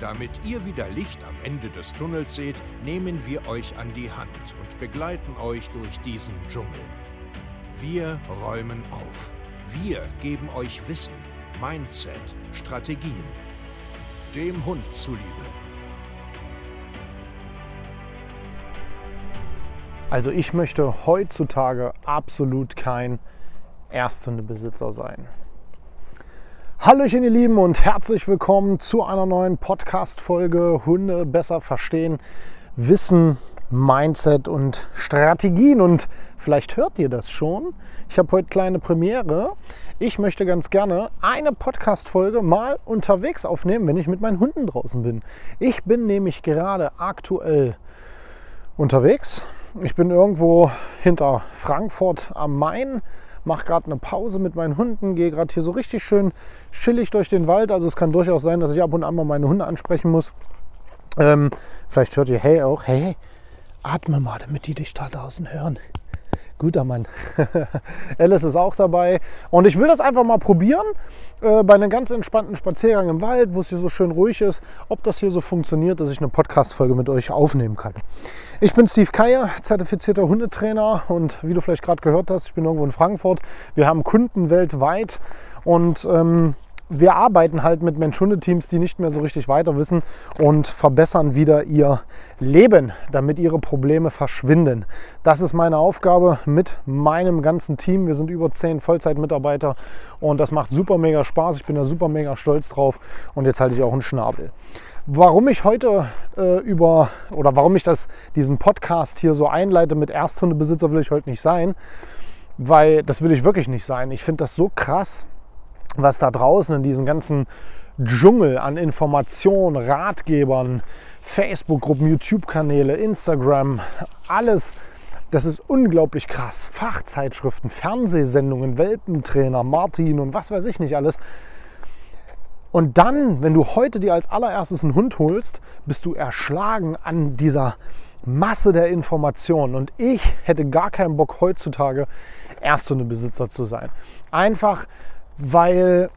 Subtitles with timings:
[0.00, 4.30] Damit ihr wieder Licht am Ende des Tunnels seht, nehmen wir euch an die Hand
[4.58, 6.80] und begleiten euch durch diesen Dschungel.
[7.80, 9.30] Wir räumen auf.
[9.82, 11.12] Wir geben euch Wissen,
[11.60, 12.18] Mindset,
[12.54, 13.24] Strategien.
[14.34, 15.20] Dem Hund zuliebe.
[20.08, 23.18] Also ich möchte heutzutage absolut kein
[23.90, 25.28] Ersthundebesitzer sein.
[26.82, 32.18] Hallöchen ihr Lieben und herzlich willkommen zu einer neuen Podcast-Folge Hunde besser verstehen,
[32.74, 33.36] Wissen,
[33.68, 35.82] Mindset und Strategien.
[35.82, 37.74] Und vielleicht hört ihr das schon.
[38.08, 39.52] Ich habe heute kleine Premiere.
[39.98, 45.02] Ich möchte ganz gerne eine Podcast-Folge mal unterwegs aufnehmen, wenn ich mit meinen Hunden draußen
[45.02, 45.20] bin.
[45.58, 47.76] Ich bin nämlich gerade aktuell
[48.78, 49.44] unterwegs.
[49.82, 50.70] Ich bin irgendwo
[51.02, 53.02] hinter Frankfurt am Main
[53.44, 56.32] mache gerade eine Pause mit meinen Hunden, gehe gerade hier so richtig schön
[56.72, 57.72] chillig durch den Wald.
[57.72, 60.34] Also es kann durchaus sein, dass ich ab und an mal meine Hunde ansprechen muss.
[61.18, 61.50] Ähm,
[61.88, 62.84] vielleicht hört ihr Hey auch.
[62.84, 63.16] Hey, hey,
[63.82, 65.78] atme mal, damit die dich da draußen hören.
[66.60, 67.08] Guter Mann.
[68.18, 69.20] Alice ist auch dabei.
[69.50, 70.86] Und ich will das einfach mal probieren
[71.40, 74.62] äh, bei einem ganz entspannten Spaziergang im Wald, wo es hier so schön ruhig ist,
[74.90, 77.94] ob das hier so funktioniert, dass ich eine Podcast-Folge mit euch aufnehmen kann.
[78.60, 82.66] Ich bin Steve Keier, zertifizierter Hundetrainer und wie du vielleicht gerade gehört hast, ich bin
[82.66, 83.40] irgendwo in Frankfurt.
[83.74, 85.18] Wir haben Kunden weltweit
[85.64, 86.56] und ähm,
[86.90, 90.02] wir arbeiten halt mit Mensch-Hunde-Teams, die nicht mehr so richtig weiter wissen
[90.38, 92.00] und verbessern wieder ihr
[92.40, 94.84] Leben, damit ihre Probleme verschwinden.
[95.22, 98.08] Das ist meine Aufgabe mit meinem ganzen Team.
[98.08, 99.76] Wir sind über zehn Vollzeitmitarbeiter
[100.18, 101.56] und das macht super mega Spaß.
[101.56, 102.98] Ich bin da super mega stolz drauf
[103.34, 104.50] und jetzt halte ich auch einen Schnabel.
[105.06, 110.10] Warum ich heute äh, über oder warum ich das, diesen Podcast hier so einleite mit
[110.10, 111.74] Ersthundebesitzer will ich heute nicht sein,
[112.58, 114.10] weil das will ich wirklich nicht sein.
[114.10, 115.26] Ich finde das so krass,
[115.96, 117.46] was da draußen in diesem ganzen
[118.02, 120.82] Dschungel an Informationen, Ratgebern,
[121.20, 123.80] Facebook-Gruppen, YouTube-Kanäle, Instagram,
[124.28, 124.74] alles,
[125.30, 126.68] das ist unglaublich krass.
[126.72, 131.18] Fachzeitschriften, Fernsehsendungen, Welpentrainer, Martin und was weiß ich nicht alles.
[132.72, 137.36] Und dann, wenn du heute dir als allererstes einen Hund holst, bist du erschlagen an
[137.36, 137.76] dieser
[138.24, 139.74] Masse der Informationen.
[139.74, 142.06] Und ich hätte gar keinen Bock heutzutage
[142.60, 143.90] Ersthundebesitzer zu sein.
[144.30, 144.86] Einfach,
[145.40, 146.10] weil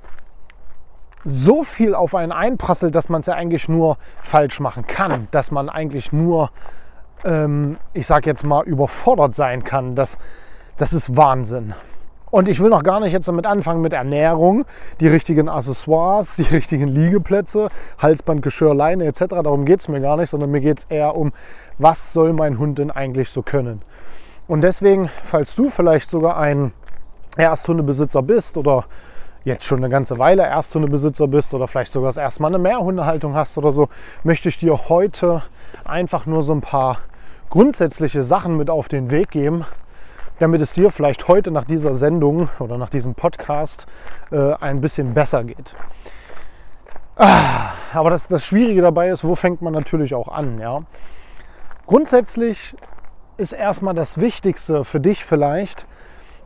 [1.25, 5.51] so viel auf einen einprasselt, dass man es ja eigentlich nur falsch machen kann, dass
[5.51, 6.51] man eigentlich nur,
[7.23, 9.95] ähm, ich sage jetzt mal, überfordert sein kann.
[9.95, 10.17] Das,
[10.77, 11.73] das ist Wahnsinn.
[12.29, 14.65] Und ich will noch gar nicht jetzt damit anfangen mit Ernährung,
[14.99, 17.69] die richtigen Accessoires, die richtigen Liegeplätze,
[17.99, 19.25] Halsband, Geschirr, Leine etc.
[19.43, 21.31] Darum geht es mir gar nicht, sondern mir geht es eher um,
[21.77, 23.83] was soll mein Hund denn eigentlich so können.
[24.47, 26.73] Und deswegen, falls du vielleicht sogar ein
[27.37, 28.85] Ersthundebesitzer bist oder
[29.45, 33.35] jetzt schon eine ganze Weile Ersthundebesitzer bist oder vielleicht sogar das erste Mal eine Mehrhundehaltung
[33.35, 33.89] hast oder so,
[34.23, 35.43] möchte ich dir heute
[35.83, 36.99] einfach nur so ein paar
[37.49, 39.65] grundsätzliche Sachen mit auf den Weg geben,
[40.39, 43.85] damit es dir vielleicht heute nach dieser Sendung oder nach diesem Podcast
[44.31, 45.75] äh, ein bisschen besser geht.
[47.15, 50.59] Ah, aber das, das Schwierige dabei ist, wo fängt man natürlich auch an?
[50.59, 50.81] Ja?
[51.85, 52.75] Grundsätzlich
[53.37, 55.85] ist erstmal das Wichtigste für dich vielleicht,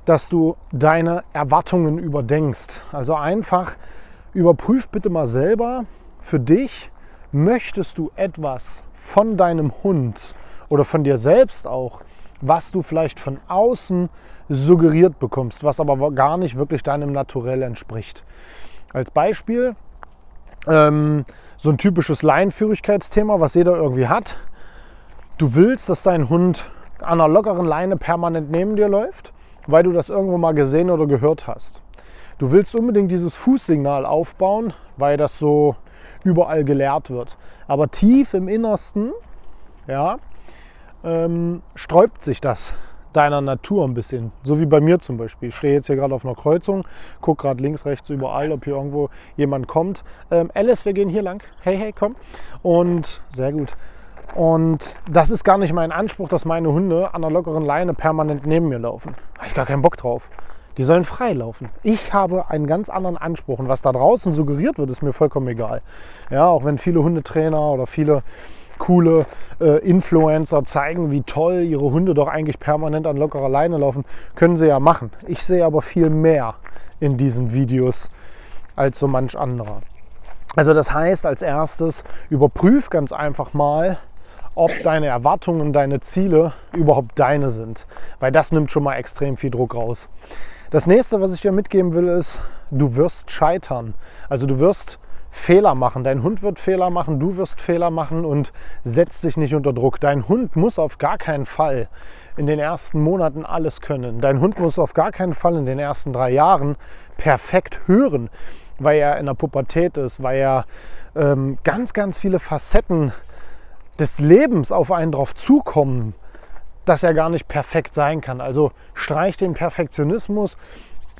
[0.08, 2.82] dass du deine Erwartungen überdenkst.
[2.94, 3.76] Also einfach
[4.34, 5.84] überprüf bitte mal selber
[6.22, 6.92] für dich,
[7.34, 10.34] möchtest du etwas von deinem Hund
[10.70, 12.02] oder von dir selbst auch,
[12.40, 14.10] was du vielleicht von außen
[14.48, 18.24] suggeriert bekommst, was aber gar nicht wirklich deinem Naturell entspricht.
[18.94, 19.76] Als Beispiel
[20.68, 21.26] ähm,
[21.58, 24.38] so ein typisches Leinenführigkeitsthema, was jeder irgendwie hat.
[25.38, 26.70] Du willst, dass dein Hund
[27.00, 29.34] an einer lockeren Leine permanent neben dir läuft
[29.68, 31.82] weil du das irgendwo mal gesehen oder gehört hast.
[32.40, 35.76] Du willst unbedingt dieses Fußsignal aufbauen, weil das so
[36.24, 37.38] überall gelehrt wird.
[37.68, 39.12] Aber tief im Innersten
[39.88, 40.18] ja,
[41.04, 42.74] ähm, sträubt sich das
[43.14, 44.32] deiner Natur ein bisschen.
[44.44, 45.50] So wie bei mir zum Beispiel.
[45.50, 46.86] Ich stehe jetzt hier gerade auf einer Kreuzung,
[47.20, 50.04] gucke gerade links, rechts, überall, ob hier irgendwo jemand kommt.
[50.30, 51.42] Ähm, Alice, wir gehen hier lang.
[51.62, 52.16] Hey, hey, komm.
[52.62, 53.76] Und sehr gut.
[54.36, 58.46] Und das ist gar nicht mein Anspruch, dass meine Hunde an der lockeren Leine permanent
[58.46, 59.16] neben mir laufen.
[59.34, 60.30] Da habe ich gar keinen Bock drauf.
[60.78, 61.70] Die sollen frei laufen.
[61.82, 63.58] Ich habe einen ganz anderen Anspruch.
[63.58, 65.82] Und was da draußen suggeriert wird, ist mir vollkommen egal.
[66.30, 68.22] Ja, auch wenn viele Hundetrainer oder viele
[68.78, 69.26] coole
[69.60, 74.06] äh, Influencer zeigen, wie toll ihre Hunde doch eigentlich permanent an lockerer Leine laufen.
[74.36, 75.12] Können sie ja machen.
[75.26, 76.56] Ich sehe aber viel mehr
[77.00, 78.10] in diesen Videos
[78.76, 79.82] als so manch anderer.
[80.56, 83.98] Also das heißt als erstes, überprüf ganz einfach mal,
[84.58, 87.86] ob deine Erwartungen, deine Ziele überhaupt deine sind.
[88.20, 90.10] Weil das nimmt schon mal extrem viel Druck raus.
[90.72, 93.94] Das nächste, was ich dir mitgeben will, ist, du wirst scheitern.
[94.30, 95.00] Also du wirst
[95.30, 96.04] Fehler machen.
[96.04, 98.52] Dein Hund wird Fehler machen, du wirst Fehler machen und
[98.84, 100.00] setzt dich nicht unter Druck.
[100.00, 101.88] Dein Hund muss auf gar keinen Fall
[102.36, 104.22] in den ersten Monaten alles können.
[104.22, 106.78] Dein Hund muss auf gar keinen Fall in den ersten drei Jahren
[107.18, 108.30] perfekt hören,
[108.80, 110.66] weil er in der Pubertät ist, weil er
[111.16, 113.14] ähm, ganz, ganz viele Facetten
[114.00, 116.14] des Lebens auf einen drauf zukommen,
[116.86, 118.42] dass er gar nicht perfekt sein kann.
[118.42, 120.58] Also streich den Perfektionismus,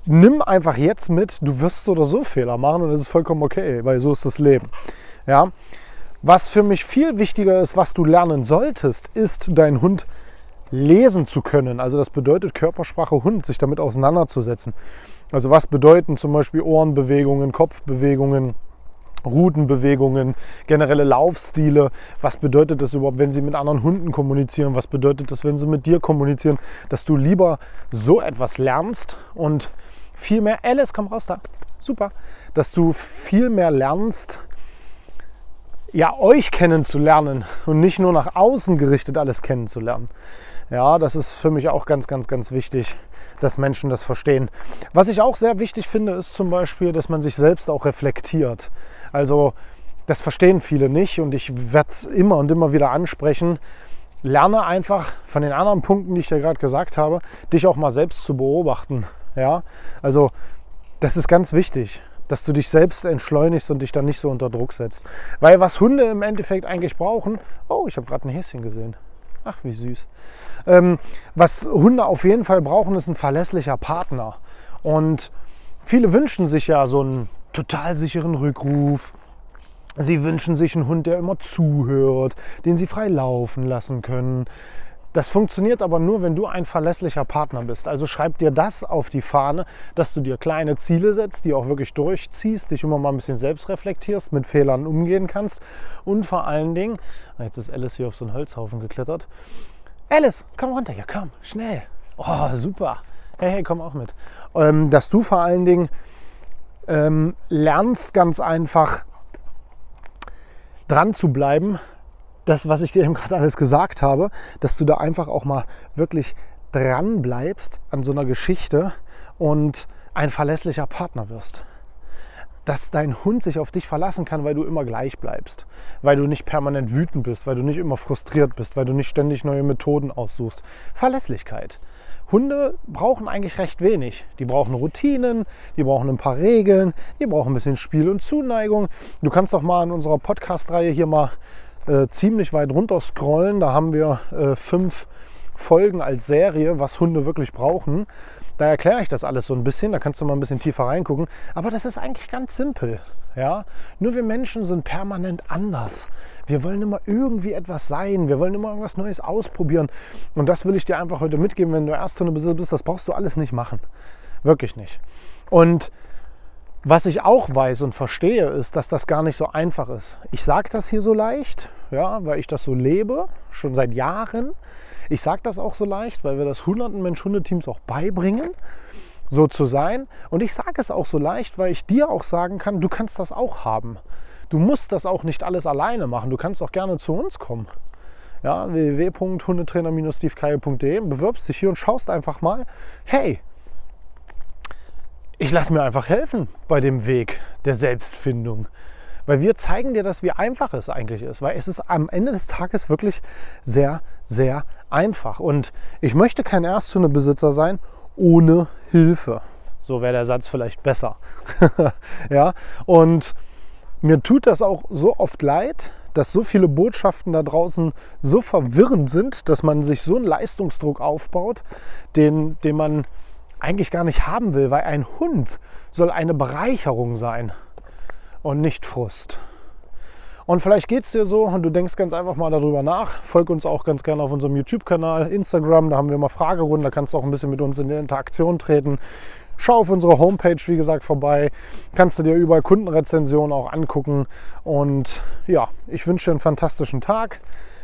[0.06, 3.84] nimm einfach jetzt mit, du wirst oder so Fehler machen und das ist vollkommen okay,
[3.84, 4.70] weil so ist das Leben.
[5.26, 5.52] Ja?
[6.22, 10.08] Was für mich viel wichtiger ist, was du lernen solltest, ist dein Hund
[10.72, 11.80] lesen zu können.
[11.80, 14.74] Also das bedeutet Körpersprache Hund, sich damit auseinanderzusetzen.
[15.32, 18.56] Also was bedeuten zum Beispiel Ohrenbewegungen, Kopfbewegungen,
[19.26, 20.36] Rutenbewegungen,
[20.68, 21.92] generelle Laufstile.
[22.22, 24.76] Was bedeutet das überhaupt, wenn sie mit anderen Hunden kommunizieren?
[24.76, 26.58] Was bedeutet das, wenn sie mit dir kommunizieren?
[26.90, 27.60] Dass du lieber
[27.92, 29.70] so etwas lernst und
[30.14, 31.40] viel mehr, Alice, komm raus da,
[31.80, 32.12] super,
[32.54, 34.42] dass du viel mehr lernst,
[35.94, 40.10] ja, euch kennenzulernen und nicht nur nach außen gerichtet alles kennenzulernen.
[40.70, 42.98] Ja, das ist für mich auch ganz, ganz, ganz wichtig,
[43.40, 44.50] dass Menschen das verstehen.
[44.94, 48.70] Was ich auch sehr wichtig finde, ist zum Beispiel, dass man sich selbst auch reflektiert.
[49.12, 49.54] Also
[50.08, 53.60] das verstehen viele nicht und ich werde es immer und immer wieder ansprechen.
[54.24, 57.20] Lerne einfach von den anderen Punkten, die ich dir gerade gesagt habe,
[57.54, 59.06] dich auch mal selbst zu beobachten.
[59.36, 59.64] Ja,
[60.02, 60.32] also
[61.00, 64.50] das ist ganz wichtig, dass du dich selbst entschleunigst und dich dann nicht so unter
[64.50, 65.04] Druck setzt.
[65.40, 68.96] Weil was Hunde im Endeffekt eigentlich brauchen, oh, ich habe gerade ein Häschen gesehen.
[69.44, 70.08] Ach, wie süß.
[70.66, 71.00] Ähm,
[71.36, 74.38] was Hunde auf jeden Fall brauchen, ist ein verlässlicher Partner.
[74.84, 75.32] Und
[75.86, 79.14] viele wünschen sich ja so einen total sicheren Rückruf.
[79.98, 82.36] Sie wünschen sich einen Hund, der immer zuhört,
[82.66, 84.46] den sie frei laufen lassen können.
[85.14, 87.88] Das funktioniert aber nur, wenn du ein verlässlicher Partner bist.
[87.88, 89.66] Also schreib dir das auf die Fahne,
[89.96, 93.40] dass du dir kleine Ziele setzt, die auch wirklich durchziehst, dich immer mal ein bisschen
[93.40, 95.60] selbst reflektierst, mit Fehlern umgehen kannst
[96.06, 97.00] und vor allen Dingen,
[97.40, 99.28] ah, jetzt ist Alice hier auf so einen Holzhaufen geklettert.
[100.10, 101.82] Alice, komm runter hier, komm, schnell.
[102.18, 102.98] Oh, super.
[103.40, 104.14] Hey, hey, komm auch mit.
[104.54, 105.90] Ähm, dass du vor allen Dingen
[106.88, 109.04] ähm, lernst ganz einfach
[110.88, 111.80] dran zu bleiben,
[112.46, 114.30] das, was ich dir eben gerade alles gesagt habe,
[114.60, 116.36] dass du da einfach auch mal wirklich
[116.72, 118.94] dran bleibst an so einer Geschichte
[119.38, 121.64] und ein verlässlicher Partner wirst.
[122.66, 125.66] Dass dein Hund sich auf dich verlassen kann, weil du immer gleich bleibst,
[126.02, 129.08] weil du nicht permanent wütend bist, weil du nicht immer frustriert bist, weil du nicht
[129.08, 130.64] ständig neue Methoden aussuchst.
[130.94, 131.80] Verlässlichkeit.
[132.32, 134.26] Hunde brauchen eigentlich recht wenig.
[134.40, 135.46] Die brauchen Routinen,
[135.78, 138.90] die brauchen ein paar Regeln, die brauchen ein bisschen Spiel und Zuneigung.
[139.22, 141.32] Du kannst doch mal in unserer Podcast-Reihe hier mal
[141.88, 143.60] äh, ziemlich weit runter scrollen.
[143.60, 145.08] Da haben wir äh, fünf
[145.56, 148.08] Folgen als Serie, was Hunde wirklich brauchen.
[148.58, 150.86] Da erkläre ich das alles so ein bisschen, da kannst du mal ein bisschen tiefer
[150.86, 151.28] reingucken.
[151.54, 153.00] Aber das ist eigentlich ganz simpel.
[153.36, 153.66] Ja?
[154.00, 156.08] Nur wir Menschen sind permanent anders.
[156.48, 159.90] Wir wollen immer irgendwie etwas sein, wir wollen immer irgendwas Neues ausprobieren.
[160.34, 163.14] Und das will ich dir einfach heute mitgeben, wenn du Ersthundebesitzer bist, das brauchst du
[163.14, 163.80] alles nicht machen.
[164.44, 165.00] Wirklich nicht.
[165.50, 165.92] Und
[166.84, 170.18] was ich auch weiß und verstehe, ist, dass das gar nicht so einfach ist.
[170.32, 174.54] Ich sage das hier so leicht, ja, weil ich das so lebe, schon seit Jahren.
[175.10, 178.52] Ich sage das auch so leicht, weil wir das hunderten Mensch-Hundeteams auch beibringen,
[179.30, 180.08] so zu sein.
[180.30, 183.20] Und ich sage es auch so leicht, weil ich dir auch sagen kann, du kannst
[183.20, 183.98] das auch haben.
[184.50, 186.30] Du musst das auch nicht alles alleine machen.
[186.30, 187.68] Du kannst auch gerne zu uns kommen.
[188.44, 192.66] Ja, www.hundetrainer-stevekeiel.de, bewirbst dich hier und schaust einfach mal,
[193.04, 193.42] hey,
[195.40, 198.68] ich lasse mir einfach helfen bei dem Weg der Selbstfindung.
[199.28, 201.42] Weil wir zeigen dir das, wie einfach es eigentlich ist.
[201.42, 203.22] Weil es ist am Ende des Tages wirklich
[203.64, 205.40] sehr, sehr einfach.
[205.40, 207.78] Und ich möchte kein Ersthundebesitzer sein
[208.16, 209.42] ohne Hilfe.
[209.80, 211.18] So wäre der Satz vielleicht besser.
[212.30, 212.54] ja,
[212.86, 213.36] und
[214.02, 219.10] mir tut das auch so oft leid, dass so viele Botschaften da draußen so verwirrend
[219.10, 221.64] sind, dass man sich so einen Leistungsdruck aufbaut,
[222.16, 223.06] den, den man
[223.60, 225.60] eigentlich gar nicht haben will, weil ein Hund
[225.92, 227.52] soll eine Bereicherung sein
[228.48, 229.40] und nicht Frust.
[230.46, 233.22] Und vielleicht geht es dir so und du denkst ganz einfach mal darüber nach.
[233.22, 236.90] Folg uns auch ganz gerne auf unserem YouTube-Kanal, Instagram, da haben wir immer Fragerunden, da
[236.90, 239.00] kannst du auch ein bisschen mit uns in die Interaktion treten.
[239.58, 241.52] schau auf unsere Homepage, wie gesagt, vorbei.
[241.94, 244.28] Kannst du dir überall Kundenrezensionen auch angucken.
[244.64, 247.42] Und ja, ich wünsche dir einen fantastischen Tag.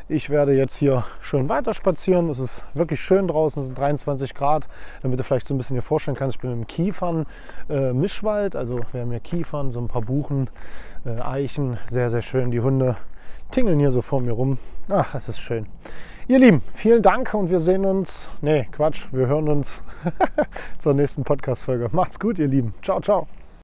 [0.09, 2.29] Ich werde jetzt hier schön weiter spazieren.
[2.29, 4.67] Es ist wirklich schön draußen, es sind 23 Grad.
[5.01, 8.55] Damit du vielleicht so ein bisschen dir vorstellen kannst, ich bin im Kiefern-Mischwald.
[8.55, 10.49] Äh, also wir haben hier Kiefern, so ein paar Buchen,
[11.05, 11.77] äh, Eichen.
[11.89, 12.51] Sehr, sehr schön.
[12.51, 12.97] Die Hunde
[13.51, 14.57] tingeln hier so vor mir rum.
[14.89, 15.67] Ach, es ist schön.
[16.27, 18.29] Ihr Lieben, vielen Dank und wir sehen uns.
[18.41, 19.81] Nee, Quatsch, wir hören uns
[20.79, 21.89] zur nächsten Podcast-Folge.
[21.91, 22.73] Macht's gut, ihr Lieben.
[22.81, 23.27] Ciao, ciao.